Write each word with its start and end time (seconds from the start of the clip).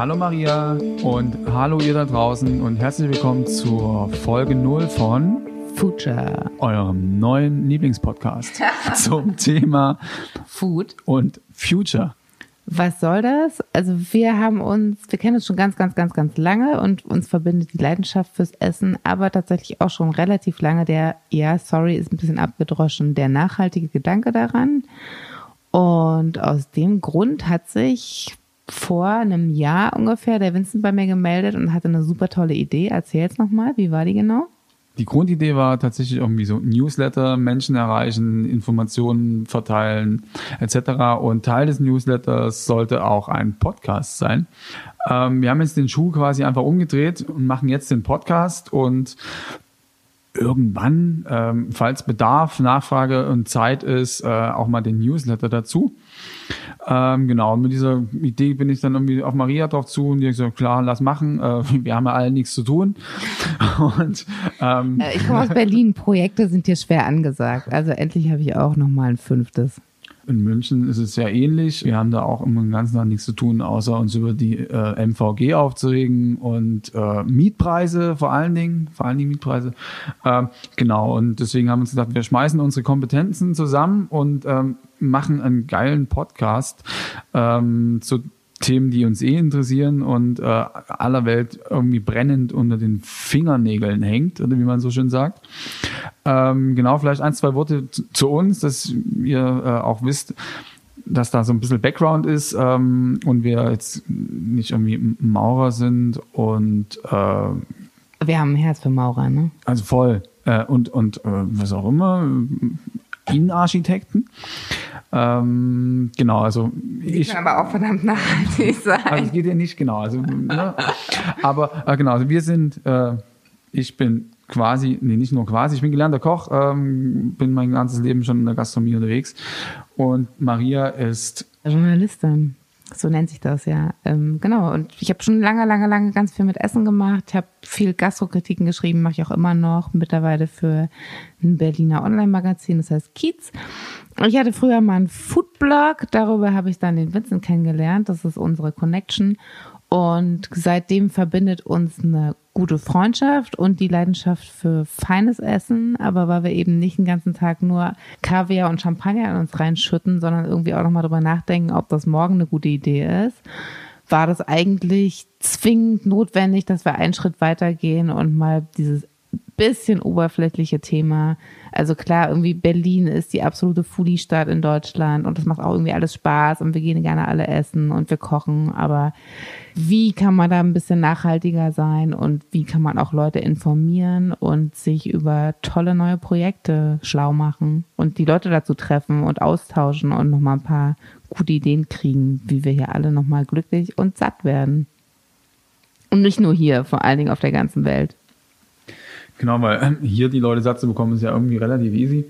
Hallo 0.00 0.16
Maria 0.16 0.78
und 1.02 1.36
hallo 1.52 1.78
ihr 1.78 1.92
da 1.92 2.06
draußen 2.06 2.62
und 2.62 2.78
herzlich 2.78 3.10
willkommen 3.10 3.46
zur 3.46 4.08
Folge 4.08 4.54
0 4.54 4.88
von 4.88 5.46
Future, 5.74 6.50
eurem 6.58 7.18
neuen 7.18 7.68
Lieblingspodcast 7.68 8.62
zum 8.94 9.36
Thema 9.36 9.98
Food 10.46 10.96
und 11.04 11.42
Future. 11.52 12.14
Was 12.64 12.98
soll 13.00 13.20
das? 13.20 13.62
Also 13.74 13.94
wir 14.14 14.38
haben 14.38 14.62
uns, 14.62 15.00
wir 15.10 15.18
kennen 15.18 15.34
uns 15.34 15.44
schon 15.44 15.56
ganz, 15.56 15.76
ganz, 15.76 15.94
ganz, 15.94 16.14
ganz 16.14 16.38
lange 16.38 16.80
und 16.80 17.04
uns 17.04 17.28
verbindet 17.28 17.74
die 17.74 17.82
Leidenschaft 17.82 18.34
fürs 18.34 18.52
Essen, 18.52 18.96
aber 19.04 19.30
tatsächlich 19.30 19.82
auch 19.82 19.90
schon 19.90 20.12
relativ 20.12 20.62
lange 20.62 20.86
der, 20.86 21.16
ja, 21.28 21.58
sorry, 21.58 21.96
ist 21.96 22.10
ein 22.10 22.16
bisschen 22.16 22.38
abgedroschen, 22.38 23.14
der 23.14 23.28
nachhaltige 23.28 23.88
Gedanke 23.88 24.32
daran. 24.32 24.82
Und 25.72 26.40
aus 26.40 26.70
dem 26.70 27.02
Grund 27.02 27.48
hat 27.48 27.68
sich 27.68 28.39
vor 28.70 29.06
einem 29.08 29.50
Jahr 29.50 29.96
ungefähr 29.96 30.38
der 30.38 30.54
Vincent 30.54 30.82
bei 30.82 30.92
mir 30.92 31.06
gemeldet 31.06 31.54
und 31.54 31.72
hatte 31.72 31.88
eine 31.88 32.02
super 32.02 32.28
tolle 32.28 32.54
Idee. 32.54 32.88
Erzähl 32.88 33.22
jetzt 33.22 33.38
nochmal, 33.38 33.72
wie 33.76 33.90
war 33.90 34.04
die 34.04 34.14
genau? 34.14 34.48
Die 34.98 35.04
Grundidee 35.04 35.54
war 35.54 35.78
tatsächlich 35.78 36.18
irgendwie 36.18 36.44
so 36.44 36.58
Newsletter, 36.58 37.36
Menschen 37.36 37.76
erreichen, 37.76 38.44
Informationen 38.44 39.46
verteilen 39.46 40.24
etc. 40.58 41.20
Und 41.20 41.44
Teil 41.44 41.66
des 41.66 41.80
Newsletters 41.80 42.66
sollte 42.66 43.04
auch 43.04 43.28
ein 43.28 43.58
Podcast 43.58 44.18
sein. 44.18 44.46
Ähm, 45.08 45.40
wir 45.40 45.50
haben 45.50 45.60
jetzt 45.60 45.76
den 45.76 45.88
Schuh 45.88 46.10
quasi 46.10 46.44
einfach 46.44 46.62
umgedreht 46.62 47.22
und 47.22 47.46
machen 47.46 47.68
jetzt 47.68 47.90
den 47.90 48.02
Podcast 48.02 48.72
und 48.72 49.16
irgendwann, 50.34 51.24
ähm, 51.28 51.72
falls 51.72 52.04
Bedarf, 52.04 52.60
Nachfrage 52.60 53.28
und 53.28 53.48
Zeit 53.48 53.82
ist, 53.82 54.22
äh, 54.22 54.28
auch 54.28 54.68
mal 54.68 54.80
den 54.80 54.98
Newsletter 54.98 55.48
dazu. 55.48 55.94
Ähm, 56.86 57.28
genau, 57.28 57.56
mit 57.56 57.72
dieser 57.72 58.02
Idee 58.12 58.54
bin 58.54 58.68
ich 58.68 58.80
dann 58.80 58.94
irgendwie 58.94 59.22
auf 59.22 59.34
Maria 59.34 59.68
drauf 59.68 59.86
zu 59.86 60.08
und 60.08 60.20
die 60.20 60.26
hat 60.26 60.32
gesagt, 60.32 60.56
klar, 60.56 60.82
lass 60.82 61.00
machen, 61.00 61.38
äh, 61.38 61.62
wir 61.84 61.94
haben 61.94 62.06
ja 62.06 62.12
alle 62.12 62.30
nichts 62.30 62.54
zu 62.54 62.62
tun. 62.62 62.96
und, 63.98 64.26
ähm, 64.60 65.00
äh, 65.00 65.16
ich 65.16 65.26
komme 65.26 65.40
aus 65.40 65.48
Berlin, 65.48 65.94
Projekte 65.94 66.48
sind 66.48 66.66
hier 66.66 66.76
schwer 66.76 67.06
angesagt. 67.06 67.72
Also 67.72 67.90
endlich 67.92 68.30
habe 68.30 68.40
ich 68.40 68.56
auch 68.56 68.76
nochmal 68.76 69.10
ein 69.10 69.16
fünftes. 69.16 69.80
In 70.26 70.42
München 70.42 70.88
ist 70.88 70.98
es 70.98 71.14
sehr 71.14 71.32
ähnlich. 71.32 71.84
Wir 71.84 71.96
haben 71.96 72.10
da 72.10 72.22
auch 72.22 72.44
den 72.44 72.70
ganzen 72.70 72.96
Tag 72.96 73.06
nichts 73.06 73.24
zu 73.24 73.32
tun, 73.32 73.60
außer 73.60 73.98
uns 73.98 74.14
über 74.14 74.32
die 74.32 74.58
äh, 74.58 75.06
MVG 75.06 75.54
aufzuregen 75.54 76.36
und 76.36 76.94
äh, 76.94 77.22
Mietpreise 77.24 78.16
vor 78.16 78.32
allen 78.32 78.54
Dingen, 78.54 78.88
vor 78.92 79.06
allen 79.06 79.18
Dingen 79.18 79.30
Mietpreise. 79.30 79.72
Ähm, 80.24 80.48
genau, 80.76 81.16
und 81.16 81.40
deswegen 81.40 81.70
haben 81.70 81.80
wir 81.80 81.82
uns 81.82 81.90
gesagt, 81.90 82.14
wir 82.14 82.22
schmeißen 82.22 82.60
unsere 82.60 82.82
Kompetenzen 82.82 83.54
zusammen 83.54 84.06
und 84.08 84.44
ähm, 84.46 84.76
machen 84.98 85.40
einen 85.40 85.66
geilen 85.66 86.06
Podcast 86.06 86.84
ähm, 87.34 88.00
zu 88.02 88.22
Themen, 88.60 88.90
die 88.90 89.04
uns 89.06 89.22
eh 89.22 89.36
interessieren 89.36 90.02
und 90.02 90.38
äh, 90.38 90.44
aller 90.44 91.24
Welt 91.24 91.58
irgendwie 91.68 91.98
brennend 91.98 92.52
unter 92.52 92.76
den 92.76 93.00
Fingernägeln 93.00 94.02
hängt, 94.02 94.40
oder 94.40 94.58
wie 94.58 94.64
man 94.64 94.80
so 94.80 94.90
schön 94.90 95.08
sagt. 95.08 95.40
Ähm, 96.24 96.76
genau, 96.76 96.98
vielleicht 96.98 97.22
ein, 97.22 97.32
zwei 97.32 97.54
Worte 97.54 97.88
zu 97.90 98.28
uns, 98.28 98.60
dass 98.60 98.94
ihr 99.22 99.38
äh, 99.38 99.68
auch 99.80 100.02
wisst, 100.02 100.34
dass 101.06 101.30
da 101.30 101.42
so 101.42 101.52
ein 101.52 101.60
bisschen 101.60 101.80
Background 101.80 102.26
ist 102.26 102.52
ähm, 102.52 103.18
und 103.24 103.42
wir 103.42 103.70
jetzt 103.70 104.08
nicht 104.08 104.70
irgendwie 104.70 105.16
Maurer 105.18 105.72
sind 105.72 106.20
und 106.32 106.98
äh, 107.04 107.48
wir 108.22 108.38
haben 108.38 108.52
ein 108.52 108.56
Herz 108.56 108.80
für 108.80 108.90
Maurer, 108.90 109.30
ne? 109.30 109.50
Also 109.64 109.82
voll. 109.82 110.22
Äh, 110.44 110.64
und 110.64 110.90
und 110.90 111.24
äh, 111.24 111.30
was 111.46 111.72
auch 111.72 111.88
immer, 111.88 112.28
Innenarchitekten. 113.32 114.26
Ähm, 115.12 116.12
genau, 116.16 116.40
also 116.40 116.70
ich. 117.02 117.30
kann 117.30 117.46
aber 117.46 117.66
auch 117.66 117.70
verdammt 117.70 118.04
nachhaltig 118.04 118.76
sein. 118.84 119.00
Also 119.04 119.24
es 119.24 119.32
geht 119.32 119.46
ja 119.46 119.54
nicht 119.54 119.76
genau. 119.76 119.98
Also, 120.00 120.20
ne? 120.20 120.74
Aber 121.42 121.84
äh, 121.86 121.96
genau, 121.96 122.12
also 122.12 122.28
wir 122.28 122.40
sind, 122.40 122.84
äh, 122.86 123.16
ich 123.72 123.96
bin 123.96 124.30
quasi, 124.46 124.98
nee, 125.00 125.16
nicht 125.16 125.32
nur 125.32 125.46
quasi, 125.46 125.76
ich 125.76 125.82
bin 125.82 125.90
gelernter 125.90 126.18
Koch, 126.18 126.48
ähm, 126.50 127.34
bin 127.36 127.52
mein 127.52 127.70
ganzes 127.72 128.00
Leben 128.00 128.22
schon 128.22 128.40
in 128.40 128.46
der 128.46 128.54
Gastronomie 128.54 128.94
unterwegs. 128.94 129.34
Und 129.96 130.28
Maria 130.40 130.88
ist 130.88 131.46
Journalistin. 131.64 132.56
So 132.94 133.08
nennt 133.08 133.30
sich 133.30 133.40
das 133.40 133.66
ja. 133.66 133.94
Ähm, 134.04 134.40
genau. 134.40 134.72
Und 134.72 134.92
ich 135.00 135.10
habe 135.10 135.22
schon 135.22 135.40
lange, 135.40 135.64
lange, 135.64 135.86
lange 135.86 136.10
ganz 136.10 136.32
viel 136.32 136.44
mit 136.44 136.56
Essen 136.56 136.84
gemacht. 136.84 137.24
Ich 137.28 137.36
habe 137.36 137.46
viel 137.62 137.94
Gastrokritiken 137.94 138.66
geschrieben, 138.66 139.02
mache 139.02 139.12
ich 139.12 139.22
auch 139.22 139.30
immer 139.30 139.54
noch. 139.54 139.92
Mittlerweile 139.92 140.48
für 140.48 140.88
ein 141.42 141.56
Berliner 141.56 142.02
Online-Magazin, 142.02 142.78
das 142.78 142.90
heißt 142.90 143.14
Kiez. 143.14 143.52
Ich 144.26 144.36
hatte 144.36 144.52
früher 144.52 144.82
mal 144.82 144.96
einen 144.96 145.08
Foodblog, 145.08 146.10
darüber 146.10 146.52
habe 146.52 146.68
ich 146.68 146.78
dann 146.78 146.96
den 146.96 147.14
Vincent 147.14 147.42
kennengelernt. 147.42 148.10
Das 148.10 148.24
ist 148.26 148.36
unsere 148.36 148.70
Connection. 148.70 149.38
Und 149.88 150.48
seitdem 150.52 151.08
verbindet 151.08 151.62
uns 151.62 151.98
eine 151.98 152.36
gute 152.52 152.78
Freundschaft 152.78 153.56
und 153.56 153.80
die 153.80 153.88
Leidenschaft 153.88 154.44
für 154.44 154.84
feines 154.84 155.38
Essen. 155.38 155.96
Aber 155.96 156.28
weil 156.28 156.44
wir 156.44 156.52
eben 156.52 156.78
nicht 156.78 156.98
den 156.98 157.06
ganzen 157.06 157.32
Tag 157.32 157.62
nur 157.62 157.94
Kaviar 158.20 158.68
und 158.68 158.80
Champagner 158.80 159.30
in 159.30 159.36
uns 159.36 159.58
reinschütten, 159.58 160.20
sondern 160.20 160.44
irgendwie 160.44 160.74
auch 160.74 160.82
nochmal 160.82 161.02
drüber 161.02 161.20
nachdenken, 161.20 161.72
ob 161.72 161.88
das 161.88 162.06
morgen 162.06 162.34
eine 162.34 162.46
gute 162.46 162.68
Idee 162.68 163.26
ist, 163.26 163.42
war 164.06 164.26
das 164.26 164.40
eigentlich 164.42 165.26
zwingend 165.38 166.04
notwendig, 166.04 166.66
dass 166.66 166.84
wir 166.84 166.96
einen 166.96 167.14
Schritt 167.14 167.40
weitergehen 167.40 168.10
und 168.10 168.34
mal 168.34 168.66
dieses 168.76 169.08
bisschen 169.60 170.00
oberflächliche 170.00 170.80
Thema. 170.80 171.36
Also 171.70 171.94
klar, 171.94 172.30
irgendwie 172.30 172.54
Berlin 172.54 173.06
ist 173.06 173.34
die 173.34 173.42
absolute 173.42 173.84
Foodie-Stadt 173.84 174.48
in 174.48 174.62
Deutschland 174.62 175.26
und 175.26 175.36
das 175.36 175.44
macht 175.44 175.60
auch 175.60 175.72
irgendwie 175.72 175.92
alles 175.92 176.14
Spaß 176.14 176.62
und 176.62 176.72
wir 176.72 176.80
gehen 176.80 177.02
gerne 177.02 177.28
alle 177.28 177.46
essen 177.46 177.90
und 177.90 178.08
wir 178.08 178.16
kochen. 178.16 178.72
Aber 178.72 179.12
wie 179.74 180.14
kann 180.14 180.34
man 180.34 180.48
da 180.48 180.60
ein 180.60 180.72
bisschen 180.72 181.00
nachhaltiger 181.00 181.72
sein 181.72 182.14
und 182.14 182.42
wie 182.52 182.64
kann 182.64 182.80
man 182.80 182.96
auch 182.96 183.12
Leute 183.12 183.40
informieren 183.40 184.32
und 184.32 184.74
sich 184.76 185.10
über 185.10 185.54
tolle 185.60 185.94
neue 185.94 186.16
Projekte 186.16 186.98
schlau 187.02 187.34
machen 187.34 187.84
und 187.96 188.16
die 188.16 188.24
Leute 188.24 188.48
dazu 188.48 188.72
treffen 188.72 189.24
und 189.24 189.42
austauschen 189.42 190.12
und 190.12 190.30
nochmal 190.30 190.56
ein 190.56 190.62
paar 190.62 190.96
gute 191.28 191.52
Ideen 191.52 191.86
kriegen, 191.90 192.40
wie 192.46 192.64
wir 192.64 192.72
hier 192.72 192.94
alle 192.94 193.12
nochmal 193.12 193.44
glücklich 193.44 193.98
und 193.98 194.16
satt 194.16 194.42
werden. 194.42 194.86
Und 196.08 196.22
nicht 196.22 196.40
nur 196.40 196.54
hier, 196.54 196.84
vor 196.84 197.04
allen 197.04 197.18
Dingen 197.18 197.30
auf 197.30 197.40
der 197.40 197.52
ganzen 197.52 197.84
Welt. 197.84 198.16
Genau, 199.40 199.60
weil 199.62 199.96
hier 200.02 200.28
die 200.28 200.38
Leute 200.38 200.60
satt 200.60 200.78
zu 200.78 200.86
bekommen, 200.86 201.14
ist 201.14 201.22
ja 201.22 201.32
irgendwie 201.32 201.56
relativ 201.56 201.94
easy. 201.94 202.26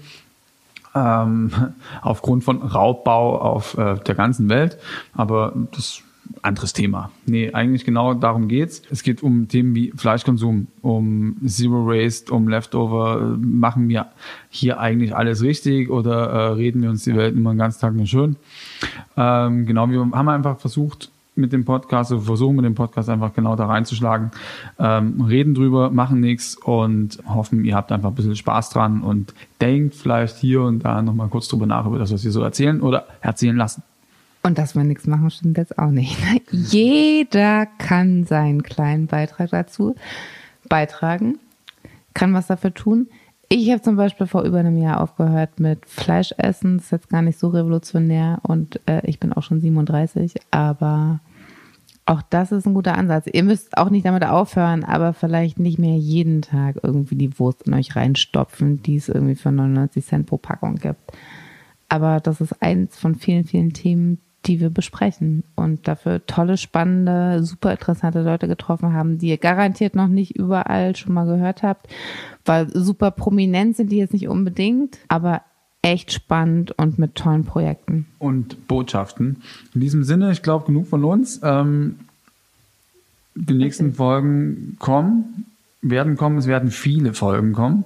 Ähm, 0.94 1.50
aufgrund 2.02 2.44
von 2.44 2.62
Raubbau 2.62 3.38
auf 3.38 3.76
äh, 3.76 3.96
der 3.96 4.14
ganzen 4.14 4.48
Welt. 4.48 4.78
Aber 5.12 5.52
das 5.72 6.02
anderes 6.42 6.72
Thema. 6.72 7.10
Nee, 7.26 7.52
eigentlich 7.52 7.84
genau 7.84 8.14
darum 8.14 8.46
geht's. 8.46 8.82
Es 8.90 9.02
geht 9.02 9.24
um 9.24 9.48
Themen 9.48 9.74
wie 9.74 9.92
Fleischkonsum, 9.96 10.68
um 10.80 11.36
Zero 11.44 11.88
Waste, 11.88 12.32
um 12.32 12.46
Leftover. 12.46 13.36
Machen 13.40 13.88
wir 13.88 14.06
hier 14.48 14.78
eigentlich 14.78 15.16
alles 15.16 15.42
richtig 15.42 15.90
oder 15.90 16.28
äh, 16.28 16.46
reden 16.52 16.80
wir 16.82 16.90
uns 16.90 17.02
die 17.02 17.16
Welt 17.16 17.36
immer 17.36 17.52
den 17.52 17.58
ganzen 17.58 17.80
Tag 17.80 17.94
nur 17.94 18.06
schön? 18.06 18.36
Ähm, 19.16 19.66
genau, 19.66 19.90
wir 19.90 19.98
haben 19.98 20.28
einfach 20.28 20.60
versucht, 20.60 21.10
mit 21.34 21.52
dem 21.52 21.64
Podcast, 21.64 22.12
also 22.12 22.24
versuchen 22.24 22.56
mit 22.56 22.64
dem 22.64 22.74
Podcast 22.74 23.08
einfach 23.08 23.32
genau 23.34 23.56
da 23.56 23.66
reinzuschlagen, 23.66 24.30
ähm, 24.78 25.20
reden 25.22 25.54
drüber, 25.54 25.90
machen 25.90 26.20
nichts 26.20 26.56
und 26.56 27.18
hoffen, 27.26 27.64
ihr 27.64 27.74
habt 27.74 27.92
einfach 27.92 28.10
ein 28.10 28.14
bisschen 28.14 28.36
Spaß 28.36 28.70
dran 28.70 29.02
und 29.02 29.34
denkt 29.60 29.94
vielleicht 29.94 30.36
hier 30.36 30.62
und 30.62 30.80
da 30.84 31.02
nochmal 31.02 31.28
kurz 31.28 31.48
drüber 31.48 31.66
nach 31.66 31.86
über 31.86 31.98
das, 31.98 32.12
was 32.12 32.24
wir 32.24 32.32
so 32.32 32.42
erzählen 32.42 32.80
oder 32.80 33.06
erzählen 33.20 33.56
lassen. 33.56 33.82
Und 34.42 34.58
dass 34.58 34.74
wir 34.74 34.84
nichts 34.84 35.06
machen, 35.06 35.30
stimmt 35.30 35.58
jetzt 35.58 35.78
auch 35.78 35.90
nicht. 35.90 36.16
Jeder 36.50 37.66
kann 37.78 38.24
seinen 38.24 38.62
kleinen 38.62 39.06
Beitrag 39.06 39.50
dazu 39.50 39.96
beitragen, 40.68 41.38
kann 42.14 42.32
was 42.32 42.46
dafür 42.46 42.72
tun. 42.72 43.08
Ich 43.52 43.68
habe 43.68 43.82
zum 43.82 43.96
Beispiel 43.96 44.28
vor 44.28 44.44
über 44.44 44.60
einem 44.60 44.76
Jahr 44.76 45.00
aufgehört 45.00 45.58
mit 45.58 45.84
Fleischessen. 45.84 46.76
Das 46.76 46.84
ist 46.84 46.92
jetzt 46.92 47.08
gar 47.08 47.20
nicht 47.20 47.36
so 47.36 47.48
revolutionär 47.48 48.38
und 48.44 48.80
äh, 48.86 49.00
ich 49.04 49.18
bin 49.18 49.32
auch 49.32 49.42
schon 49.42 49.60
37, 49.60 50.34
aber 50.52 51.18
auch 52.06 52.22
das 52.22 52.52
ist 52.52 52.64
ein 52.66 52.74
guter 52.74 52.96
Ansatz. 52.96 53.26
Ihr 53.32 53.42
müsst 53.42 53.76
auch 53.76 53.90
nicht 53.90 54.06
damit 54.06 54.24
aufhören, 54.24 54.84
aber 54.84 55.14
vielleicht 55.14 55.58
nicht 55.58 55.80
mehr 55.80 55.96
jeden 55.96 56.42
Tag 56.42 56.76
irgendwie 56.84 57.16
die 57.16 57.40
Wurst 57.40 57.62
in 57.66 57.74
euch 57.74 57.96
reinstopfen, 57.96 58.84
die 58.84 58.94
es 58.94 59.08
irgendwie 59.08 59.34
für 59.34 59.50
99 59.50 60.06
Cent 60.06 60.26
pro 60.28 60.36
Packung 60.36 60.76
gibt. 60.76 61.12
Aber 61.88 62.20
das 62.20 62.40
ist 62.40 62.62
eins 62.62 62.96
von 63.00 63.16
vielen, 63.16 63.44
vielen 63.44 63.72
Themen, 63.72 64.20
die 64.46 64.60
wir 64.60 64.70
besprechen 64.70 65.44
und 65.54 65.86
dafür 65.86 66.24
tolle, 66.26 66.56
spannende, 66.56 67.44
super 67.44 67.72
interessante 67.72 68.22
Leute 68.22 68.48
getroffen 68.48 68.94
haben, 68.94 69.18
die 69.18 69.28
ihr 69.28 69.38
garantiert 69.38 69.94
noch 69.94 70.08
nicht 70.08 70.36
überall 70.36 70.96
schon 70.96 71.12
mal 71.12 71.26
gehört 71.26 71.62
habt, 71.62 71.88
weil 72.44 72.68
super 72.72 73.10
prominent 73.10 73.76
sind 73.76 73.92
die 73.92 73.98
jetzt 73.98 74.14
nicht 74.14 74.28
unbedingt, 74.28 74.98
aber 75.08 75.42
echt 75.82 76.12
spannend 76.12 76.72
und 76.72 76.98
mit 76.98 77.14
tollen 77.14 77.44
Projekten. 77.44 78.06
Und 78.18 78.66
Botschaften. 78.66 79.42
In 79.74 79.80
diesem 79.80 80.04
Sinne, 80.04 80.32
ich 80.32 80.42
glaube, 80.42 80.66
genug 80.66 80.86
von 80.86 81.04
uns. 81.04 81.40
Ähm, 81.42 82.00
die 83.34 83.54
nächsten 83.54 83.88
okay. 83.88 83.96
Folgen 83.96 84.76
kommen, 84.78 85.46
werden 85.82 86.16
kommen, 86.16 86.38
es 86.38 86.46
werden 86.46 86.70
viele 86.70 87.14
Folgen 87.14 87.52
kommen. 87.52 87.84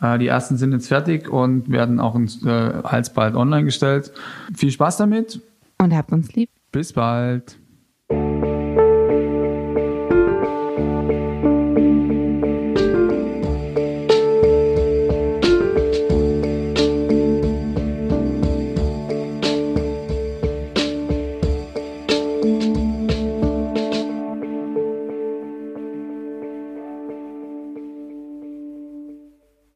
Äh, 0.00 0.18
die 0.18 0.26
ersten 0.26 0.56
sind 0.56 0.72
jetzt 0.72 0.88
fertig 0.88 1.28
und 1.28 1.70
werden 1.70 2.00
auch 2.00 2.14
ins, 2.14 2.44
äh, 2.44 2.48
alsbald 2.48 3.36
online 3.36 3.64
gestellt. 3.64 4.12
Viel 4.54 4.70
Spaß 4.70 4.96
damit. 4.96 5.40
Und 5.78 5.94
habt 5.94 6.12
uns 6.12 6.32
lieb. 6.34 6.50
Bis 6.72 6.92
bald. 6.92 7.58